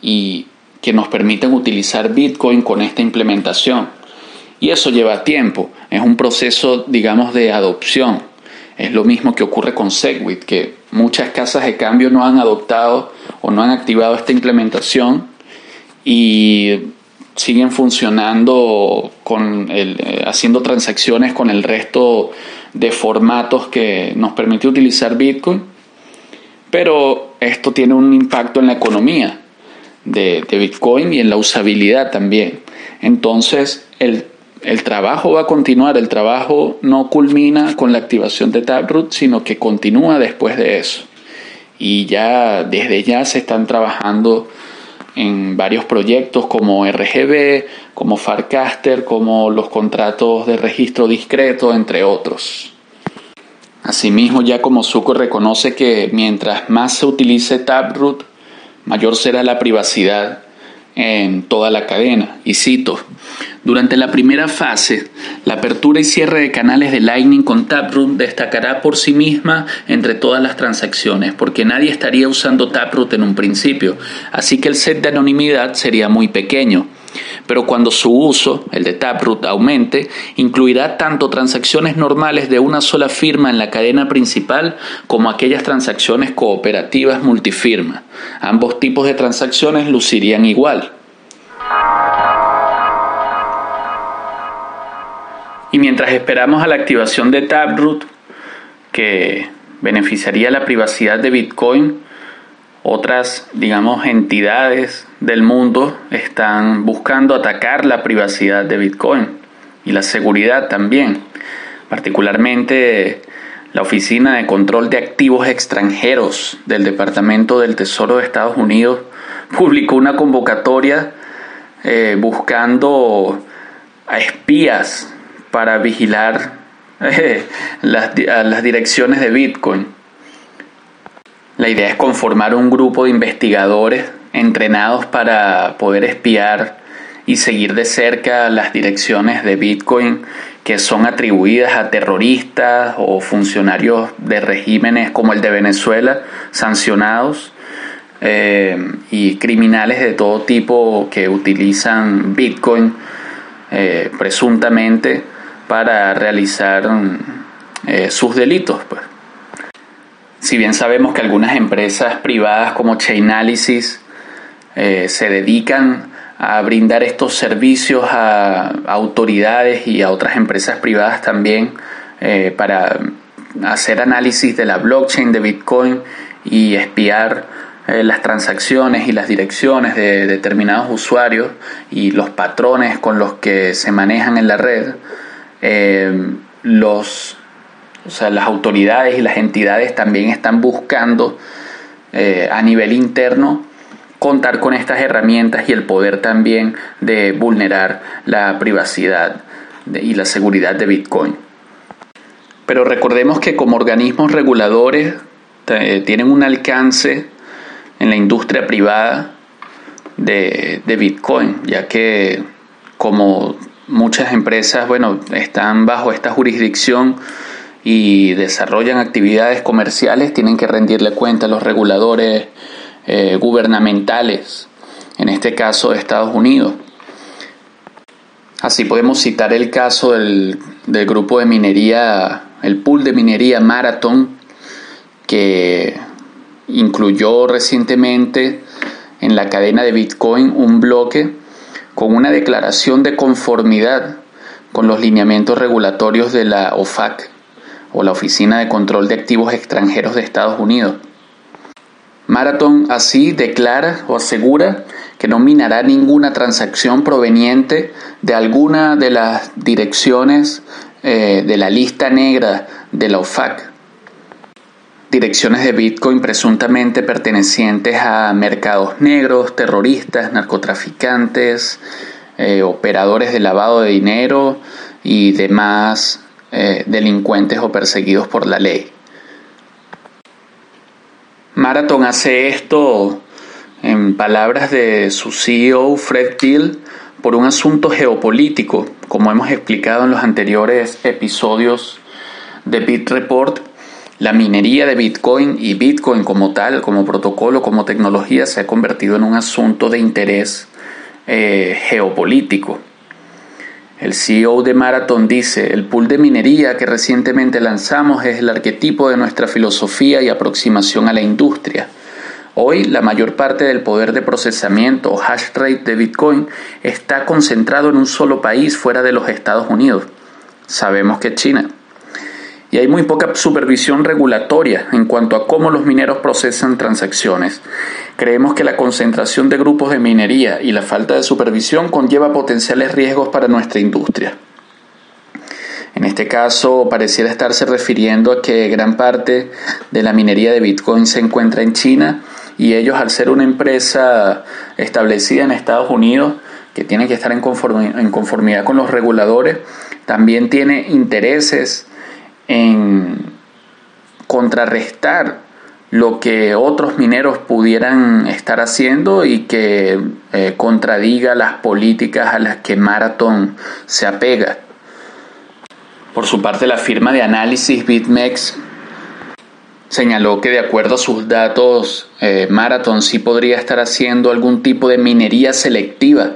y 0.00 0.46
que 0.80 0.94
nos 0.94 1.08
permiten 1.08 1.52
utilizar 1.52 2.14
Bitcoin 2.14 2.62
con 2.62 2.80
esta 2.80 3.02
implementación. 3.02 3.88
Y 4.58 4.70
eso 4.70 4.88
lleva 4.88 5.22
tiempo, 5.22 5.70
es 5.90 6.00
un 6.00 6.16
proceso, 6.16 6.86
digamos, 6.88 7.34
de 7.34 7.52
adopción. 7.52 8.22
Es 8.78 8.92
lo 8.92 9.04
mismo 9.04 9.34
que 9.34 9.42
ocurre 9.42 9.74
con 9.74 9.90
Segwit, 9.90 10.44
que 10.44 10.74
muchas 10.92 11.30
casas 11.30 11.66
de 11.66 11.76
cambio 11.76 12.08
no 12.08 12.24
han 12.24 12.38
adoptado 12.38 13.12
o 13.46 13.52
no 13.52 13.62
han 13.62 13.70
activado 13.70 14.16
esta 14.16 14.32
implementación 14.32 15.28
y 16.04 16.80
siguen 17.36 17.70
funcionando 17.70 19.12
con 19.22 19.68
eh, 19.70 20.24
haciendo 20.26 20.62
transacciones 20.62 21.32
con 21.32 21.48
el 21.48 21.62
resto 21.62 22.32
de 22.72 22.90
formatos 22.90 23.68
que 23.68 24.14
nos 24.16 24.32
permite 24.32 24.66
utilizar 24.66 25.16
Bitcoin. 25.16 25.62
Pero 26.72 27.36
esto 27.38 27.70
tiene 27.70 27.94
un 27.94 28.12
impacto 28.12 28.58
en 28.58 28.66
la 28.66 28.72
economía 28.72 29.42
de, 30.04 30.44
Bitcoin 30.50 31.12
y 31.12 31.20
en 31.20 31.30
la 31.30 31.36
usabilidad 31.36 32.10
también. 32.10 32.58
Entonces, 33.00 33.86
el, 34.00 34.24
el, 34.62 34.82
trabajo 34.82 35.30
va 35.30 35.42
a 35.42 35.46
continuar, 35.46 35.96
el 35.96 36.08
trabajo 36.08 36.78
no 36.82 37.10
culmina 37.10 37.76
con 37.76 37.92
la 37.92 37.98
activación 37.98 38.50
de 38.50 38.62
Taproot, 38.62 39.12
sino 39.12 39.44
que 39.44 39.56
continúa 39.56 40.18
después 40.18 40.56
de 40.56 40.78
eso. 40.78 41.05
Y 41.78 42.06
ya 42.06 42.64
desde 42.64 43.02
ya 43.02 43.24
se 43.24 43.38
están 43.38 43.66
trabajando 43.66 44.48
en 45.14 45.56
varios 45.56 45.84
proyectos 45.84 46.46
como 46.46 46.86
RGB, 46.86 47.64
como 47.94 48.16
Farcaster, 48.16 49.04
como 49.04 49.50
los 49.50 49.68
contratos 49.68 50.46
de 50.46 50.56
registro 50.56 51.08
discreto, 51.08 51.74
entre 51.74 52.04
otros. 52.04 52.72
Asimismo, 53.82 54.42
ya 54.42 54.60
como 54.60 54.82
Zuko 54.82 55.14
reconoce 55.14 55.74
que 55.74 56.10
mientras 56.12 56.68
más 56.68 56.92
se 56.92 57.06
utilice 57.06 57.58
Taproot, 57.58 58.24
mayor 58.84 59.16
será 59.16 59.42
la 59.42 59.58
privacidad 59.58 60.42
en 60.96 61.42
toda 61.44 61.70
la 61.70 61.86
cadena. 61.86 62.38
Y 62.44 62.54
cito, 62.54 62.98
durante 63.66 63.96
la 63.96 64.12
primera 64.12 64.46
fase, 64.46 65.10
la 65.44 65.54
apertura 65.54 65.98
y 65.98 66.04
cierre 66.04 66.38
de 66.38 66.52
canales 66.52 66.92
de 66.92 67.00
Lightning 67.00 67.42
con 67.42 67.66
Taproot 67.66 68.16
destacará 68.16 68.80
por 68.80 68.96
sí 68.96 69.12
misma 69.12 69.66
entre 69.88 70.14
todas 70.14 70.40
las 70.40 70.56
transacciones, 70.56 71.34
porque 71.34 71.64
nadie 71.64 71.90
estaría 71.90 72.28
usando 72.28 72.68
Taproot 72.68 73.12
en 73.14 73.24
un 73.24 73.34
principio, 73.34 73.96
así 74.30 74.60
que 74.60 74.68
el 74.68 74.76
set 74.76 75.02
de 75.02 75.08
anonimidad 75.08 75.74
sería 75.74 76.08
muy 76.08 76.28
pequeño 76.28 76.86
pero 77.46 77.64
cuando 77.66 77.90
su 77.90 78.12
uso, 78.12 78.66
el 78.72 78.84
de 78.84 78.92
Taproot, 78.92 79.44
aumente, 79.46 80.08
incluirá 80.36 80.98
tanto 80.98 81.30
transacciones 81.30 81.96
normales 81.96 82.50
de 82.50 82.58
una 82.58 82.82
sola 82.82 83.08
firma 83.08 83.48
en 83.48 83.58
la 83.58 83.70
cadena 83.70 84.06
principal 84.08 84.76
como 85.06 85.30
aquellas 85.30 85.62
transacciones 85.62 86.32
cooperativas 86.32 87.22
multifirma. 87.22 88.02
Ambos 88.40 88.80
tipos 88.80 89.06
de 89.06 89.14
transacciones 89.14 89.88
lucirían 89.88 90.44
igual. 90.44 90.92
Y 95.76 95.78
mientras 95.78 96.10
esperamos 96.10 96.62
a 96.62 96.66
la 96.66 96.74
activación 96.74 97.30
de 97.30 97.42
Taproot, 97.42 98.06
que 98.92 99.46
beneficiaría 99.82 100.50
la 100.50 100.64
privacidad 100.64 101.18
de 101.18 101.28
Bitcoin, 101.28 102.00
otras, 102.82 103.46
digamos, 103.52 104.06
entidades 104.06 105.06
del 105.20 105.42
mundo 105.42 105.94
están 106.10 106.86
buscando 106.86 107.34
atacar 107.34 107.84
la 107.84 108.02
privacidad 108.02 108.64
de 108.64 108.78
Bitcoin 108.78 109.28
y 109.84 109.92
la 109.92 110.00
seguridad 110.00 110.68
también. 110.68 111.18
Particularmente 111.90 113.20
la 113.74 113.82
Oficina 113.82 114.38
de 114.38 114.46
Control 114.46 114.88
de 114.88 114.96
Activos 114.96 115.46
Extranjeros 115.46 116.56
del 116.64 116.84
Departamento 116.84 117.60
del 117.60 117.76
Tesoro 117.76 118.16
de 118.16 118.24
Estados 118.24 118.56
Unidos 118.56 119.00
publicó 119.58 119.96
una 119.96 120.16
convocatoria 120.16 121.12
eh, 121.84 122.16
buscando 122.18 123.44
a 124.06 124.18
espías 124.18 125.12
para 125.56 125.78
vigilar 125.78 126.52
eh, 127.00 127.42
las, 127.80 128.10
las 128.18 128.62
direcciones 128.62 129.20
de 129.20 129.30
Bitcoin. 129.30 129.86
La 131.56 131.70
idea 131.70 131.88
es 131.88 131.94
conformar 131.94 132.54
un 132.54 132.68
grupo 132.68 133.04
de 133.04 133.10
investigadores 133.10 134.04
entrenados 134.34 135.06
para 135.06 135.78
poder 135.78 136.04
espiar 136.04 136.76
y 137.24 137.36
seguir 137.38 137.72
de 137.72 137.86
cerca 137.86 138.50
las 138.50 138.74
direcciones 138.74 139.44
de 139.44 139.56
Bitcoin 139.56 140.26
que 140.62 140.78
son 140.78 141.06
atribuidas 141.06 141.72
a 141.72 141.88
terroristas 141.88 142.94
o 142.98 143.22
funcionarios 143.22 144.10
de 144.18 144.42
regímenes 144.42 145.10
como 145.10 145.32
el 145.32 145.40
de 145.40 145.48
Venezuela, 145.48 146.20
sancionados, 146.50 147.54
eh, 148.20 148.76
y 149.10 149.36
criminales 149.36 150.00
de 150.00 150.12
todo 150.12 150.42
tipo 150.42 151.08
que 151.10 151.30
utilizan 151.30 152.36
Bitcoin 152.36 152.92
eh, 153.70 154.10
presuntamente 154.18 155.35
para 155.68 156.14
realizar 156.14 156.88
eh, 157.86 158.10
sus 158.10 158.34
delitos. 158.34 158.82
Pues. 158.88 159.02
Si 160.40 160.58
bien 160.58 160.74
sabemos 160.74 161.14
que 161.14 161.22
algunas 161.22 161.56
empresas 161.56 162.16
privadas 162.16 162.72
como 162.72 162.96
Chainalysis 162.96 164.00
se 164.74 165.30
dedican 165.30 166.12
a 166.36 166.60
brindar 166.60 167.02
estos 167.02 167.34
servicios 167.34 168.04
a, 168.10 168.68
autoridades 168.86 169.86
y 169.86 170.02
a 170.02 170.10
otras 170.10 170.36
empresas 170.36 170.80
privadas 170.80 171.22
también 171.22 171.72
para 172.58 172.98
hacer 173.64 174.02
análisis 174.02 174.54
de 174.54 174.66
la 174.66 174.76
blockchain 174.76 175.32
de 175.32 175.40
Bitcoin 175.40 176.02
y 176.44 176.74
espiar 176.74 177.46
eh, 177.88 178.02
las 178.02 178.20
transacciones 178.20 179.06
y 179.06 179.12
las 179.12 179.28
direcciones 179.28 179.94
de 179.94 180.26
determinados 180.26 180.90
usuarios 180.90 181.50
y 181.88 182.10
los 182.10 182.30
patrones 182.30 182.98
con 182.98 183.20
los 183.20 183.34
que 183.34 183.74
se 183.74 183.92
manejan 183.92 184.38
en 184.38 184.48
la 184.48 184.56
red, 184.56 184.94
eh, 185.68 186.12
los, 186.62 187.36
o 188.06 188.10
sea, 188.10 188.30
las 188.30 188.44
autoridades 188.44 189.18
y 189.18 189.22
las 189.22 189.36
entidades 189.36 189.96
también 189.96 190.30
están 190.30 190.60
buscando 190.60 191.36
eh, 192.12 192.48
a 192.52 192.62
nivel 192.62 192.92
interno 192.92 193.66
contar 194.20 194.60
con 194.60 194.74
estas 194.74 195.00
herramientas 195.00 195.68
y 195.68 195.72
el 195.72 195.82
poder 195.82 196.22
también 196.22 196.76
de 197.00 197.32
vulnerar 197.32 198.00
la 198.26 198.60
privacidad 198.60 199.42
y 199.92 200.14
la 200.14 200.24
seguridad 200.24 200.76
de 200.76 200.86
Bitcoin. 200.86 201.36
Pero 202.64 202.84
recordemos 202.84 203.40
que 203.40 203.56
como 203.56 203.76
organismos 203.76 204.30
reguladores 204.30 205.14
tienen 205.66 206.30
un 206.30 206.44
alcance 206.44 207.26
en 207.98 208.10
la 208.10 208.16
industria 208.16 208.68
privada 208.68 209.32
de, 210.16 210.82
Bitcoin, 210.98 211.62
ya 211.64 211.88
que 211.88 212.42
como 212.96 213.56
muchas 213.88 214.32
empresas, 214.32 214.88
bueno, 214.88 215.20
están 215.32 215.86
bajo 215.86 216.12
esta 216.12 216.30
jurisdicción 216.30 217.16
y 217.84 218.34
desarrollan 218.34 218.98
actividades 218.98 219.62
comerciales, 219.62 220.34
tienen 220.34 220.56
que 220.56 220.66
rendirle 220.66 221.12
cuenta 221.12 221.46
a 221.46 221.48
los 221.48 221.62
reguladores 221.62 222.48
eh, 223.06 223.36
gubernamentales, 223.40 224.68
en 225.18 225.28
este 225.28 225.54
caso 225.54 225.90
de 225.90 225.98
Estados 225.98 226.34
Unidos. 226.34 226.74
Así 228.60 228.84
podemos 228.84 229.20
citar 229.20 229.52
el 229.52 229.70
caso 229.70 230.12
del, 230.12 230.58
del 230.86 231.06
grupo 231.06 231.38
de 231.38 231.46
minería, 231.46 232.44
el 232.62 232.78
pool 232.78 233.04
de 233.04 233.12
minería 233.12 233.60
Marathon, 233.60 234.36
que 235.26 235.96
incluyó 236.68 237.46
recientemente 237.46 238.64
en 239.20 239.36
la 239.36 239.48
cadena 239.48 239.82
de 239.82 239.92
Bitcoin 239.92 240.52
un 240.56 240.80
bloque 240.80 241.45
con 241.96 242.14
una 242.14 242.30
declaración 242.30 243.02
de 243.02 243.16
conformidad 243.16 244.16
con 244.70 244.86
los 244.86 245.00
lineamientos 245.00 245.58
regulatorios 245.58 246.30
de 246.30 246.44
la 246.44 246.74
OFAC 246.74 247.30
o 247.94 248.02
la 248.02 248.12
Oficina 248.12 248.58
de 248.58 248.68
Control 248.68 249.08
de 249.08 249.14
Activos 249.14 249.54
Extranjeros 249.54 250.14
de 250.14 250.20
Estados 250.20 250.60
Unidos. 250.60 250.96
Marathon 252.26 252.86
así 252.90 253.32
declara 253.32 254.04
o 254.08 254.16
asegura 254.16 254.84
que 255.16 255.26
no 255.26 255.38
minará 255.38 255.82
ninguna 255.82 256.34
transacción 256.34 257.02
proveniente 257.02 257.94
de 258.20 258.34
alguna 258.34 258.96
de 258.96 259.10
las 259.10 259.52
direcciones 259.56 260.62
eh, 261.02 261.44
de 261.46 261.56
la 261.56 261.70
lista 261.70 262.10
negra 262.10 262.66
de 262.92 263.08
la 263.08 263.20
OFAC 263.20 263.65
direcciones 265.10 265.64
de 265.64 265.72
Bitcoin 265.72 266.20
presuntamente 266.20 267.02
pertenecientes 267.02 267.96
a 268.00 268.32
mercados 268.32 269.00
negros, 269.00 269.54
terroristas, 269.54 270.32
narcotraficantes, 270.32 271.78
eh, 272.38 272.62
operadores 272.62 273.32
de 273.32 273.40
lavado 273.40 273.80
de 273.80 273.90
dinero 273.90 274.58
y 275.02 275.32
demás 275.32 276.20
eh, 276.52 276.84
delincuentes 276.86 277.58
o 277.58 277.72
perseguidos 277.72 278.28
por 278.28 278.46
la 278.46 278.58
ley. 278.58 278.90
Marathon 281.54 282.04
hace 282.04 282.48
esto, 282.48 283.20
en 283.82 284.16
palabras 284.16 284.70
de 284.70 285.10
su 285.10 285.32
CEO 285.32 285.96
Fred 285.96 286.36
Gill, 286.38 286.80
por 287.22 287.34
un 287.34 287.46
asunto 287.46 287.88
geopolítico, 287.88 288.86
como 289.08 289.30
hemos 289.30 289.50
explicado 289.50 290.04
en 290.04 290.10
los 290.10 290.22
anteriores 290.22 290.98
episodios 291.04 291.98
de 292.66 292.80
BitReport, 292.80 293.60
la 294.18 294.32
minería 294.32 294.86
de 294.86 294.94
Bitcoin 294.94 295.56
y 295.60 295.74
Bitcoin 295.74 296.24
como 296.24 296.54
tal, 296.54 296.80
como 296.80 297.04
protocolo, 297.04 297.60
como 297.60 297.84
tecnología, 297.84 298.46
se 298.46 298.60
ha 298.60 298.66
convertido 298.66 299.16
en 299.16 299.22
un 299.22 299.34
asunto 299.34 299.90
de 299.90 299.98
interés 299.98 300.68
eh, 301.26 301.78
geopolítico. 301.88 302.78
El 304.00 304.14
CEO 304.14 304.62
de 304.62 304.72
Marathon 304.72 305.28
dice, 305.28 305.72
el 305.72 305.84
pool 305.84 306.08
de 306.08 306.16
minería 306.16 306.76
que 306.78 306.86
recientemente 306.86 307.60
lanzamos 307.60 308.24
es 308.24 308.38
el 308.38 308.48
arquetipo 308.48 309.10
de 309.10 309.18
nuestra 309.18 309.48
filosofía 309.48 310.22
y 310.22 310.30
aproximación 310.30 311.08
a 311.08 311.12
la 311.12 311.20
industria. 311.20 311.88
Hoy 312.54 312.84
la 312.84 313.02
mayor 313.02 313.36
parte 313.36 313.64
del 313.64 313.82
poder 313.82 314.12
de 314.12 314.22
procesamiento 314.22 315.12
o 315.12 315.20
hash 315.20 315.48
rate 315.54 315.82
de 315.84 315.94
Bitcoin 315.94 316.48
está 316.82 317.26
concentrado 317.26 317.90
en 317.90 317.96
un 317.96 318.06
solo 318.06 318.40
país 318.40 318.78
fuera 318.78 319.02
de 319.02 319.12
los 319.12 319.28
Estados 319.28 319.68
Unidos. 319.68 320.04
Sabemos 320.66 321.18
que 321.18 321.34
China 321.34 321.68
y 322.70 322.78
hay 322.78 322.88
muy 322.88 323.04
poca 323.04 323.34
supervisión 323.34 324.04
regulatoria 324.04 324.88
en 324.92 325.04
cuanto 325.04 325.36
a 325.36 325.46
cómo 325.46 325.70
los 325.70 325.84
mineros 325.84 326.18
procesan 326.18 326.78
transacciones. 326.78 327.60
Creemos 328.16 328.54
que 328.54 328.64
la 328.64 328.76
concentración 328.76 329.48
de 329.48 329.56
grupos 329.56 329.90
de 329.90 329.98
minería 329.98 330.60
y 330.60 330.72
la 330.72 330.82
falta 330.82 331.14
de 331.14 331.22
supervisión 331.22 331.88
conlleva 331.88 332.32
potenciales 332.32 332.92
riesgos 332.92 333.28
para 333.28 333.48
nuestra 333.48 333.80
industria. 333.80 334.36
En 335.94 336.04
este 336.04 336.28
caso, 336.28 336.88
pareciera 336.90 337.30
estarse 337.30 337.64
refiriendo 337.64 338.32
a 338.32 338.42
que 338.42 338.68
gran 338.68 338.96
parte 338.96 339.50
de 339.90 340.02
la 340.02 340.12
minería 340.12 340.52
de 340.52 340.60
Bitcoin 340.60 341.06
se 341.06 341.20
encuentra 341.20 341.62
en 341.62 341.72
China 341.72 342.22
y 342.58 342.74
ellos, 342.74 342.96
al 342.96 343.10
ser 343.10 343.30
una 343.30 343.44
empresa 343.44 344.44
establecida 344.76 345.44
en 345.44 345.52
Estados 345.52 345.90
Unidos, 345.90 346.34
que 346.74 346.84
tiene 346.84 347.08
que 347.08 347.14
estar 347.14 347.32
en 347.32 347.40
conformidad 347.40 348.64
con 348.64 348.76
los 348.76 348.90
reguladores, 348.90 349.58
también 350.04 350.50
tiene 350.50 350.86
intereses 350.90 351.86
en 352.48 353.32
contrarrestar 354.26 355.46
lo 355.90 356.18
que 356.20 356.54
otros 356.54 356.98
mineros 356.98 357.38
pudieran 357.38 358.26
estar 358.26 358.60
haciendo 358.60 359.24
y 359.24 359.40
que 359.40 359.98
eh, 360.32 360.54
contradiga 360.56 361.34
las 361.34 361.54
políticas 361.54 362.34
a 362.34 362.38
las 362.38 362.56
que 362.56 362.76
Marathon 362.76 363.56
se 363.86 364.06
apega. 364.06 364.58
Por 366.12 366.26
su 366.26 366.42
parte, 366.42 366.66
la 366.66 366.78
firma 366.78 367.12
de 367.12 367.22
análisis 367.22 367.86
BitMEX 367.86 368.56
señaló 369.88 370.40
que 370.40 370.50
de 370.50 370.58
acuerdo 370.58 370.96
a 370.96 370.98
sus 370.98 371.28
datos, 371.28 372.10
eh, 372.20 372.48
Marathon 372.50 373.00
sí 373.00 373.18
podría 373.20 373.56
estar 373.56 373.78
haciendo 373.78 374.32
algún 374.32 374.62
tipo 374.62 374.88
de 374.88 374.98
minería 374.98 375.52
selectiva, 375.52 376.32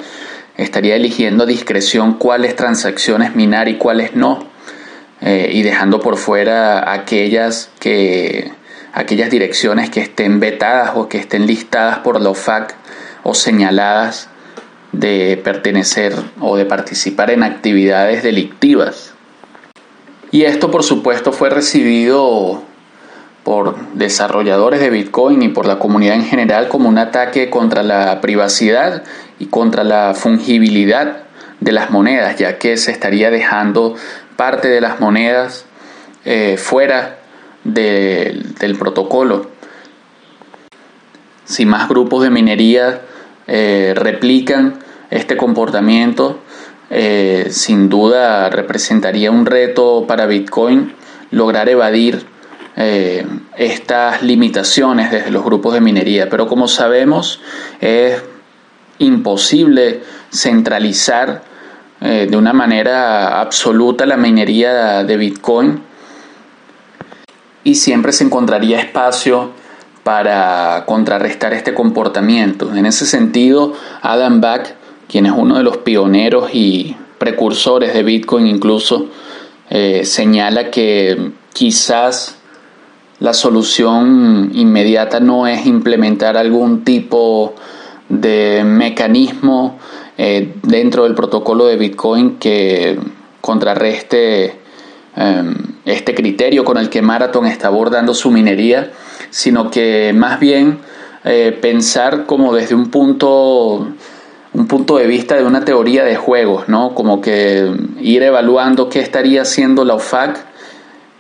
estaría 0.57 0.95
eligiendo 0.95 1.43
a 1.45 1.47
discreción 1.47 2.15
cuáles 2.15 2.55
transacciones 2.55 3.35
minar 3.35 3.69
y 3.69 3.77
cuáles 3.77 4.15
no 4.15 4.50
eh, 5.21 5.51
y 5.53 5.63
dejando 5.63 6.01
por 6.01 6.17
fuera 6.17 6.93
aquellas, 6.93 7.71
que, 7.79 8.53
aquellas 8.93 9.31
direcciones 9.31 9.91
que 9.91 10.01
estén 10.01 10.41
vetadas 10.41 10.93
o 10.95 11.09
que 11.09 11.19
estén 11.19 11.47
listadas 11.47 11.99
por 11.99 12.21
la 12.21 12.31
OFAC 12.31 12.75
o 13.23 13.35
señaladas 13.35 14.29
de 14.93 15.41
pertenecer 15.43 16.15
o 16.41 16.57
de 16.57 16.65
participar 16.65 17.31
en 17.31 17.43
actividades 17.43 18.23
delictivas. 18.23 19.15
Y 20.31 20.45
esto 20.45 20.71
por 20.71 20.85
supuesto 20.85 21.33
fue 21.33 21.51
recibido 21.51 22.63
por 23.45 23.77
desarrolladores 23.95 24.81
de 24.81 24.91
Bitcoin 24.91 25.43
y 25.43 25.49
por 25.49 25.67
la 25.67 25.79
comunidad 25.79 26.17
en 26.17 26.25
general 26.25 26.69
como 26.69 26.89
un 26.89 26.99
ataque 26.99 27.51
contra 27.51 27.83
la 27.83 28.21
privacidad 28.21 29.03
y 29.39 29.47
contra 29.47 29.85
la 29.85 30.15
fungibilidad 30.15 31.25
de 31.61 31.73
las 31.73 31.91
monedas, 31.91 32.39
ya 32.39 32.59
que 32.59 32.77
se 32.77 32.91
estaría 32.91 33.31
dejando 33.31 33.95
parte 34.41 34.69
de 34.69 34.81
las 34.81 35.01
monedas 35.01 35.67
eh, 36.25 36.57
fuera 36.57 37.19
del 37.63 38.75
protocolo. 38.79 39.51
Si 41.45 41.67
más 41.67 41.91
grupos 41.91 42.23
de 42.23 42.31
minería 42.31 43.03
eh, 43.47 43.93
replican 43.95 44.79
este 45.11 45.37
comportamiento, 45.37 46.39
eh, 46.89 47.49
sin 47.51 47.91
duda 47.91 48.49
representaría 48.49 49.31
un 49.31 49.45
reto 49.45 50.07
para 50.09 50.25
Bitcoin 50.25 50.95
lograr 51.31 51.69
evadir 51.69 52.25
estas 53.59 54.23
limitaciones 54.23 55.11
desde 55.11 55.31
los 55.31 55.45
grupos 55.45 55.75
de 55.75 55.83
minería. 55.83 56.31
Pero 56.31 56.47
como 56.47 56.67
sabemos, 56.67 57.43
es 57.83 58.23
imposible 58.99 60.01
centralizar 60.33 61.50
eh, 62.01 62.27
de 62.31 62.37
una 62.37 62.53
manera 62.53 63.41
absoluta 63.41 64.07
la 64.07 64.17
minería 64.17 65.05
de 65.05 65.17
Bitcoin 65.17 65.83
y 67.63 67.75
siempre 67.75 68.13
se 68.13 68.25
encontraría 68.25 68.81
espacio 68.81 69.51
para 70.03 70.85
contrarrestar 70.87 71.53
este 71.53 71.75
comportamiento. 71.75 72.75
En 72.75 72.87
ese 72.87 73.05
sentido, 73.05 73.75
Adam 74.01 74.41
Back, 74.41 74.75
quien 75.09 75.27
es 75.27 75.33
uno 75.37 75.59
de 75.59 75.63
los 75.63 75.79
pioneros 75.79 76.51
y 76.55 76.97
precursores 77.19 77.93
de 77.93 78.03
Bitcoin 78.03 78.47
incluso, 78.47 79.09
eh, 79.69 80.05
señala 80.05 80.71
que 80.71 81.33
quizás 81.53 82.37
la 83.19 83.35
solución 83.35 84.51
inmediata 84.55 85.21
no 85.21 85.47
es 85.47 85.67
implementar 85.67 86.39
algún 86.39 86.83
tipo 86.83 87.55
de 88.09 88.63
mecanismo 88.65 89.79
eh, 90.23 90.53
dentro 90.65 91.05
del 91.05 91.15
protocolo 91.15 91.65
de 91.65 91.77
Bitcoin 91.77 92.37
que 92.37 92.99
contrarreste 93.41 94.55
em, 95.17 95.55
este 95.87 96.15
criterio 96.15 96.63
con 96.63 96.77
el 96.77 96.91
que 96.91 97.01
Marathon 97.01 97.47
está 97.47 97.69
abordando 97.69 98.13
su 98.13 98.31
minería, 98.31 98.91
sino 99.31 99.71
que 99.71 100.13
más 100.15 100.39
bien 100.39 100.81
eh, 101.25 101.57
pensar 101.59 102.27
como 102.27 102.55
desde 102.55 102.75
un 102.75 102.91
punto 102.91 103.89
un 104.53 104.67
punto 104.67 104.99
de 104.99 105.07
vista 105.07 105.37
de 105.37 105.45
una 105.45 105.65
teoría 105.65 106.05
de 106.05 106.17
juegos, 106.17 106.69
¿no? 106.69 106.95
Como 106.95 107.23
que 107.23 107.75
ir 108.03 108.23
evaluando 108.23 108.91
qué 108.91 109.01
estaría 109.01 109.41
haciendo 109.41 109.87
la 109.87 109.95
OFAC 109.95 110.45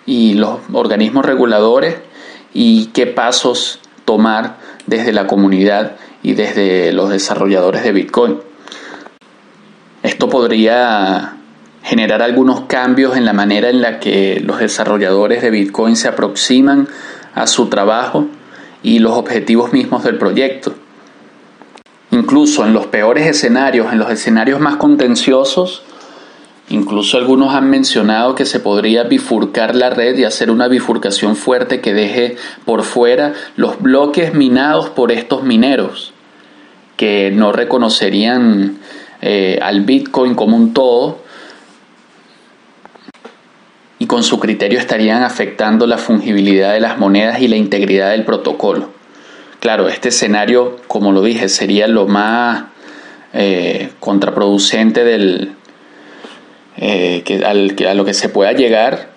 y 0.04 0.34
los 0.34 0.58
organismos 0.74 1.24
reguladores 1.24 1.96
y 2.52 2.90
qué 2.92 3.06
pasos 3.06 3.80
tomar 4.04 4.58
desde 4.86 5.14
la 5.14 5.26
comunidad 5.26 5.92
y 6.22 6.34
desde 6.34 6.92
los 6.92 7.08
desarrolladores 7.08 7.82
de 7.82 7.92
Bitcoin. 7.92 8.49
Esto 10.20 10.28
podría 10.28 11.36
generar 11.82 12.20
algunos 12.20 12.66
cambios 12.66 13.16
en 13.16 13.24
la 13.24 13.32
manera 13.32 13.70
en 13.70 13.80
la 13.80 14.00
que 14.00 14.38
los 14.44 14.58
desarrolladores 14.58 15.40
de 15.40 15.48
Bitcoin 15.48 15.96
se 15.96 16.08
aproximan 16.08 16.88
a 17.34 17.46
su 17.46 17.70
trabajo 17.70 18.26
y 18.82 18.98
los 18.98 19.12
objetivos 19.12 19.72
mismos 19.72 20.04
del 20.04 20.18
proyecto. 20.18 20.74
Incluso 22.10 22.66
en 22.66 22.74
los 22.74 22.88
peores 22.88 23.26
escenarios, 23.28 23.90
en 23.94 23.98
los 23.98 24.10
escenarios 24.10 24.60
más 24.60 24.76
contenciosos, 24.76 25.84
Incluso 26.68 27.16
algunos 27.16 27.54
han 27.54 27.70
mencionado 27.70 28.34
que 28.34 28.44
se 28.44 28.60
podría 28.60 29.04
bifurcar 29.04 29.74
la 29.74 29.88
red 29.88 30.18
y 30.18 30.24
hacer 30.24 30.50
una 30.50 30.68
bifurcación 30.68 31.34
fuerte 31.34 31.80
que 31.80 31.94
deje 31.94 32.36
por 32.66 32.82
fuera 32.82 33.32
los 33.56 33.80
bloques 33.80 34.34
minados 34.34 34.90
por 34.90 35.12
estos 35.12 35.42
mineros, 35.44 36.12
que 36.98 37.32
no 37.34 37.52
reconocerían 37.52 38.79
eh, 39.22 39.58
al 39.60 39.82
Bitcoin 39.82 40.34
como 40.34 40.56
un 40.56 40.72
todo 40.72 41.18
y 43.98 44.06
con 44.06 44.22
su 44.22 44.40
criterio 44.40 44.78
estarían 44.78 45.22
afectando 45.22 45.86
la 45.86 45.98
fungibilidad 45.98 46.72
de 46.72 46.80
las 46.80 46.98
monedas 46.98 47.40
y 47.40 47.48
la 47.48 47.56
integridad 47.56 48.10
del 48.10 48.24
protocolo. 48.24 48.88
Claro, 49.60 49.88
este 49.88 50.08
escenario, 50.08 50.78
como 50.86 51.12
lo 51.12 51.22
dije, 51.22 51.50
sería 51.50 51.86
lo 51.86 52.06
más 52.06 52.64
eh, 53.34 53.90
contraproducente 54.00 55.04
del, 55.04 55.52
eh, 56.78 57.22
que, 57.26 57.44
a 57.44 57.94
lo 57.94 58.04
que 58.06 58.14
se 58.14 58.30
pueda 58.30 58.52
llegar, 58.52 59.10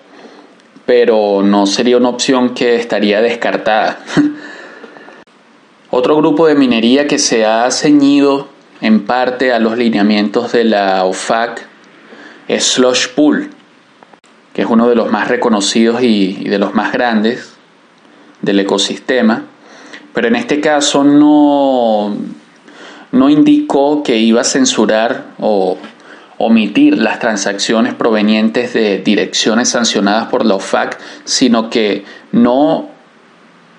pero 0.84 1.42
no 1.42 1.64
sería 1.66 1.96
una 1.96 2.10
opción 2.10 2.52
que 2.52 2.76
estaría 2.76 3.22
descartada. 3.22 4.00
Otro 5.90 6.14
grupo 6.18 6.46
de 6.46 6.56
minería 6.56 7.06
que 7.06 7.18
se 7.18 7.46
ha 7.46 7.70
ceñido 7.70 8.48
en 8.80 9.04
parte 9.04 9.52
a 9.52 9.58
los 9.58 9.76
lineamientos 9.76 10.52
de 10.52 10.64
la 10.64 11.04
OFAC 11.04 11.66
Slush 12.48 13.08
Pool, 13.14 13.50
que 14.52 14.62
es 14.62 14.68
uno 14.68 14.88
de 14.88 14.94
los 14.94 15.10
más 15.10 15.28
reconocidos 15.28 16.02
y, 16.02 16.38
y 16.40 16.48
de 16.48 16.58
los 16.58 16.74
más 16.74 16.92
grandes 16.92 17.54
del 18.42 18.60
ecosistema, 18.60 19.44
pero 20.12 20.28
en 20.28 20.36
este 20.36 20.60
caso 20.60 21.02
no, 21.02 22.16
no 23.12 23.30
indicó 23.30 24.02
que 24.02 24.18
iba 24.18 24.42
a 24.42 24.44
censurar 24.44 25.24
o 25.40 25.78
omitir 26.38 26.98
las 26.98 27.20
transacciones 27.20 27.94
provenientes 27.94 28.74
de 28.74 28.98
direcciones 28.98 29.70
sancionadas 29.70 30.28
por 30.28 30.44
la 30.44 30.54
OFAC, 30.54 30.98
sino 31.24 31.70
que 31.70 32.04
no 32.32 32.88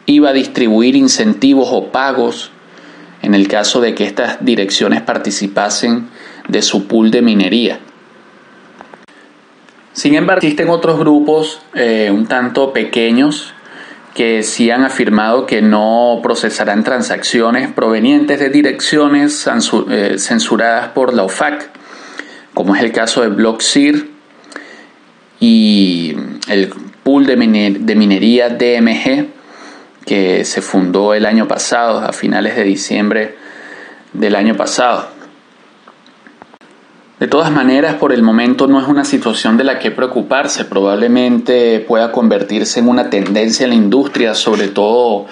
iba 0.06 0.30
a 0.30 0.34
distribuir 0.34 0.96
incentivos 0.96 1.70
o 1.72 1.88
pagos 1.88 2.52
en 3.26 3.34
el 3.34 3.48
caso 3.48 3.82
de 3.82 3.96
que 3.96 4.06
estas 4.06 4.44
direcciones 4.46 5.02
participasen 5.02 6.08
de 6.48 6.62
su 6.62 6.88
pool 6.88 7.10
de 7.10 7.22
minería. 7.22 7.80
Sin 9.94 10.14
embargo, 10.14 10.42
existen 10.44 10.70
otros 10.70 11.00
grupos 11.00 11.62
eh, 11.74 12.12
un 12.14 12.28
tanto 12.28 12.72
pequeños 12.72 13.54
que 14.14 14.44
sí 14.44 14.70
han 14.70 14.84
afirmado 14.84 15.46
que 15.46 15.62
no 15.62 16.20
procesarán 16.22 16.84
transacciones 16.84 17.72
provenientes 17.72 18.40
de 18.40 18.50
direcciones 18.50 19.50
eh, 19.90 20.16
censuradas 20.20 20.90
por 20.90 21.14
la 21.14 21.24
OFAC 21.24 21.70
como 22.54 22.76
es 22.76 22.82
el 22.82 22.92
caso 22.92 23.22
de 23.22 23.30
Blockseer 23.30 24.06
y 25.40 26.16
el 26.48 26.70
pool 27.04 27.26
de, 27.26 27.36
minería 27.36 28.50
DMG 28.50 29.28
que 30.06 30.46
se 30.46 30.62
fundó 30.62 31.14
el 31.14 31.26
año 31.26 31.48
pasado, 31.48 32.00
a 32.00 32.14
finales 32.14 32.56
de 32.56 32.64
diciembre 32.64 33.36
del 34.14 34.36
año 34.36 34.56
pasado. 34.56 35.08
De 37.20 37.28
todas 37.28 37.50
maneras, 37.52 37.96
por 37.96 38.12
el 38.12 38.24
momento 38.24 38.68
no 38.68 38.80
es 38.80 38.88
una 38.88 39.06
situación 39.06 39.56
de 39.58 39.64
la 39.64 39.80
que 39.80 39.90
preocuparse, 39.90 40.66
probablemente 40.66 41.80
pueda 41.80 42.12
convertirse 42.12 42.82
en 42.82 42.90
una 42.90 43.10
tendencia 43.10 43.64
en 43.64 43.70
la 43.70 43.76
industria, 43.76 44.34
sobre 44.34 44.68
todo 44.68 45.26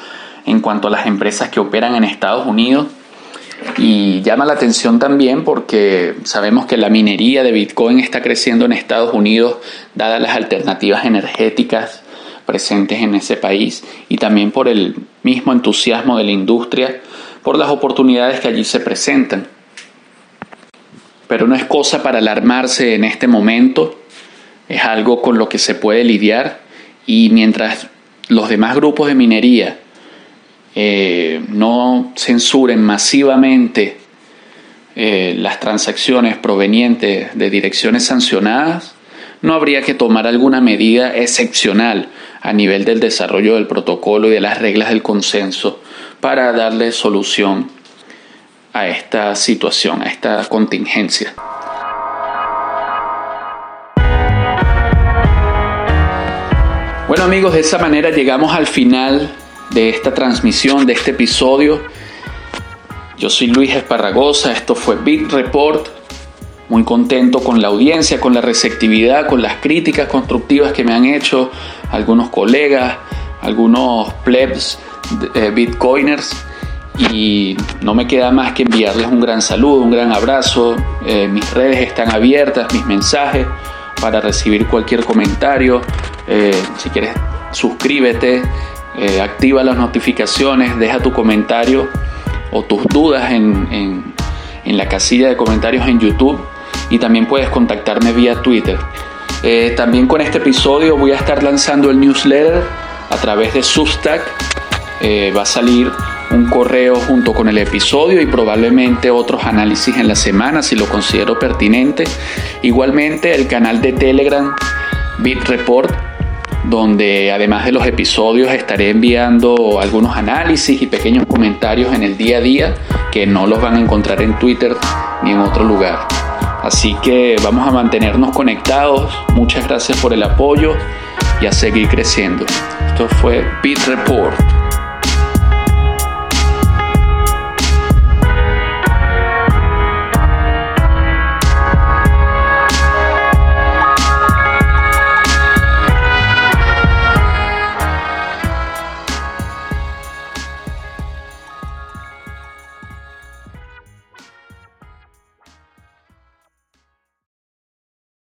en 0.46 0.62
cuanto 0.62 0.88
a 0.88 0.92
las 0.92 1.06
empresas 1.06 1.50
que 1.50 1.60
operan 1.60 1.96
en 1.96 2.04
Estados 2.06 2.48
Unidos 2.48 2.88
y 3.78 4.22
llama 4.22 4.46
la 4.46 4.54
atención 4.54 5.00
también 5.00 5.44
porque 5.44 6.16
sabemos 6.24 6.66
que 6.66 6.78
la 6.78 6.90
minería 6.90 7.44
de 7.44 7.52
Bitcoin 7.52 8.00
está 8.00 8.22
creciendo 8.22 8.66
en 8.66 8.74
Estados 8.74 9.14
Unidos 9.14 9.58
dadas 9.96 10.22
las 10.22 10.36
alternativas 10.36 11.06
energéticas 11.06 12.03
presentes 12.46 13.02
en 13.02 13.16
ese 13.16 13.38
país 13.38 13.84
y 14.10 14.18
también 14.18 14.52
por 14.52 14.68
el 14.68 14.96
mismo 15.24 15.52
entusiasmo 15.52 16.18
de 16.18 16.24
la 16.24 16.32
industria 16.32 17.02
por 17.44 17.58
las 17.58 17.70
oportunidades 17.70 18.40
que 18.40 18.48
allí 18.48 18.64
se 18.64 18.80
presentan. 18.80 19.48
Pero 21.28 21.48
no 21.48 21.56
es 21.56 21.66
cosa 21.66 22.04
para 22.04 22.20
alarmarse 22.20 22.96
en 22.96 23.04
este 23.04 23.28
momento, 23.28 24.00
es 24.70 24.84
algo 24.84 25.22
con 25.22 25.38
lo 25.38 25.50
que 25.50 25.60
se 25.60 25.76
puede 25.76 26.04
lidiar 26.04 26.62
y 27.06 27.30
mientras 27.32 27.88
los 28.30 28.50
demás 28.50 28.76
grupos 28.76 29.08
de 29.08 29.16
minería 29.16 29.80
eh, 30.76 31.42
no 31.50 32.14
censuren 32.16 32.82
masivamente 32.82 33.98
eh, 34.96 35.36
las 35.38 35.60
transacciones 35.60 36.38
provenientes 36.38 37.38
de 37.38 37.50
direcciones 37.50 38.06
sancionadas, 38.06 38.96
no 39.42 39.54
habría 39.54 39.82
que 39.82 39.94
tomar 39.94 40.26
alguna 40.26 40.62
medida 40.62 41.16
excepcional 41.16 42.08
a 42.44 42.52
nivel 42.52 42.84
del 42.84 43.00
desarrollo 43.00 43.56
del 43.56 43.68
protocolo 43.68 44.28
y 44.28 44.32
de 44.32 44.42
las 44.42 44.60
reglas 44.60 44.90
del 44.90 45.02
consenso 45.02 45.80
para 46.20 46.52
darle 46.52 46.92
solución 46.92 47.72
a 48.74 48.88
esta 48.88 49.34
situación, 49.36 50.02
a 50.02 50.08
esta 50.08 50.44
contingencia. 50.50 51.34
Bueno 57.08 57.24
amigos, 57.24 57.54
de 57.54 57.62
esa 57.62 57.78
manera 57.78 58.10
llegamos 58.10 58.54
al 58.54 58.68
final 58.68 59.34
de 59.72 59.90
esta 59.90 60.14
transmisión, 60.14 60.86
de 60.86 60.94
este 60.94 61.12
episodio. 61.12 61.82
Yo 63.18 63.30
soy 63.30 63.48
Luis 63.48 63.74
Esparragosa, 63.74 64.52
esto 64.52 64.76
fue 64.76 64.98
Bit 64.98 65.32
Report. 65.32 66.03
Muy 66.70 66.84
contento 66.84 67.40
con 67.40 67.62
la 67.62 67.68
audiencia, 67.68 68.20
con 68.20 68.34
la 68.34 68.42
receptividad, 68.42 69.28
con 69.28 69.42
las 69.42 69.56
críticas 69.56 70.08
constructivas 70.08 70.72
que 70.74 70.84
me 70.84 70.94
han 70.94 71.06
hecho 71.06 71.52
algunos 71.92 72.30
colegas, 72.30 72.98
algunos 73.42 74.14
plebs 74.24 74.80
eh, 75.36 75.52
bitcoiners 75.54 76.34
y 77.12 77.58
no 77.82 77.94
me 77.94 78.08
queda 78.08 78.32
más 78.32 78.54
que 78.54 78.64
enviarles 78.64 79.08
un 79.08 79.20
gran 79.20 79.42
saludo, 79.42 79.82
un 79.82 79.92
gran 79.92 80.12
abrazo. 80.12 80.76
Eh, 81.06 81.28
mis 81.28 81.50
redes 81.54 81.80
están 81.80 82.12
abiertas, 82.12 82.72
mis 82.74 82.86
mensajes 82.86 83.46
para 84.00 84.22
recibir 84.22 84.68
cualquier 84.68 85.04
comentario. 85.04 85.82
Eh, 86.28 86.56
si 86.78 86.90
quieres, 86.90 87.12
suscríbete, 87.52 88.42
activa 89.22 89.64
las 89.64 89.76
notificaciones, 89.76 90.78
deja 90.78 91.00
tu 91.00 91.12
comentario 91.12 91.90
o 92.52 92.62
tus 92.64 92.86
dudas 92.88 93.32
en, 93.32 94.14
en, 94.66 94.78
la 94.78 94.88
casilla 94.88 95.28
de 95.30 95.36
comentarios 95.36 95.88
en 95.88 96.00
YouTube 96.00 96.40
y 96.90 97.00
también 97.00 97.26
puedes 97.26 97.50
contactarme 97.50 98.12
vía 98.12 98.42
Twitter. 98.42 98.78
también 99.76 100.08
con 100.08 100.22
este 100.22 100.38
episodio 100.38 100.98
voy 100.98 101.12
a 101.12 101.16
estar 101.16 101.44
lanzando 101.44 101.90
el 101.90 102.00
newsletter 102.00 102.64
a 103.10 103.18
través 103.18 103.54
de 103.54 103.64
Substack. 103.64 104.22
va 105.36 105.42
a 105.42 105.46
salir 105.46 105.92
un 106.32 106.46
correo 106.46 106.96
junto 106.96 107.34
con 107.34 107.48
el 107.48 107.58
episodio 107.58 108.22
y 108.22 108.26
probablemente 108.26 109.12
otros 109.12 109.44
análisis 109.44 109.96
en 109.98 110.08
la 110.08 110.16
semana 110.16 110.62
si 110.62 110.76
lo 110.76 110.88
considero 110.88 111.38
pertinente. 111.38 112.06
Igualmente 112.62 113.36
el 113.36 113.48
canal 113.48 113.82
de 113.82 113.94
Telegram 113.94 114.56
BitReport 115.20 115.94
donde 116.66 117.32
además 117.32 117.66
de 117.66 117.74
los 117.74 117.86
episodios 117.86 118.52
estaré 118.52 118.90
enviando 118.90 119.80
algunos 119.82 120.16
análisis 120.16 120.82
y 120.82 120.88
pequeños 120.88 121.26
comentarios 121.28 121.94
en 121.94 122.04
el 122.04 122.18
día 122.18 122.38
a 122.38 122.42
día 122.42 122.74
que 123.12 123.28
no 123.28 123.46
los 123.46 123.62
van 123.62 123.76
a 123.76 123.80
encontrar 123.80 124.22
en 124.22 124.40
Twitter 124.40 124.76
ni 125.24 125.32
en 125.32 125.40
otro 125.40 125.64
lugar. 125.64 126.08
Así 126.64 126.96
que 127.04 127.36
vamos 127.44 127.68
a 127.68 127.72
mantenernos 127.72 128.34
conectados. 128.34 129.14
Muchas 129.34 129.68
gracias 129.68 129.98
por 130.00 130.14
el 130.14 130.24
apoyo 130.24 130.74
y 131.42 131.46
a 131.46 131.52
seguir 131.52 131.90
creciendo. 131.90 132.46
Esto 132.88 133.10
fue 133.10 133.46
BitReport. 133.62 134.53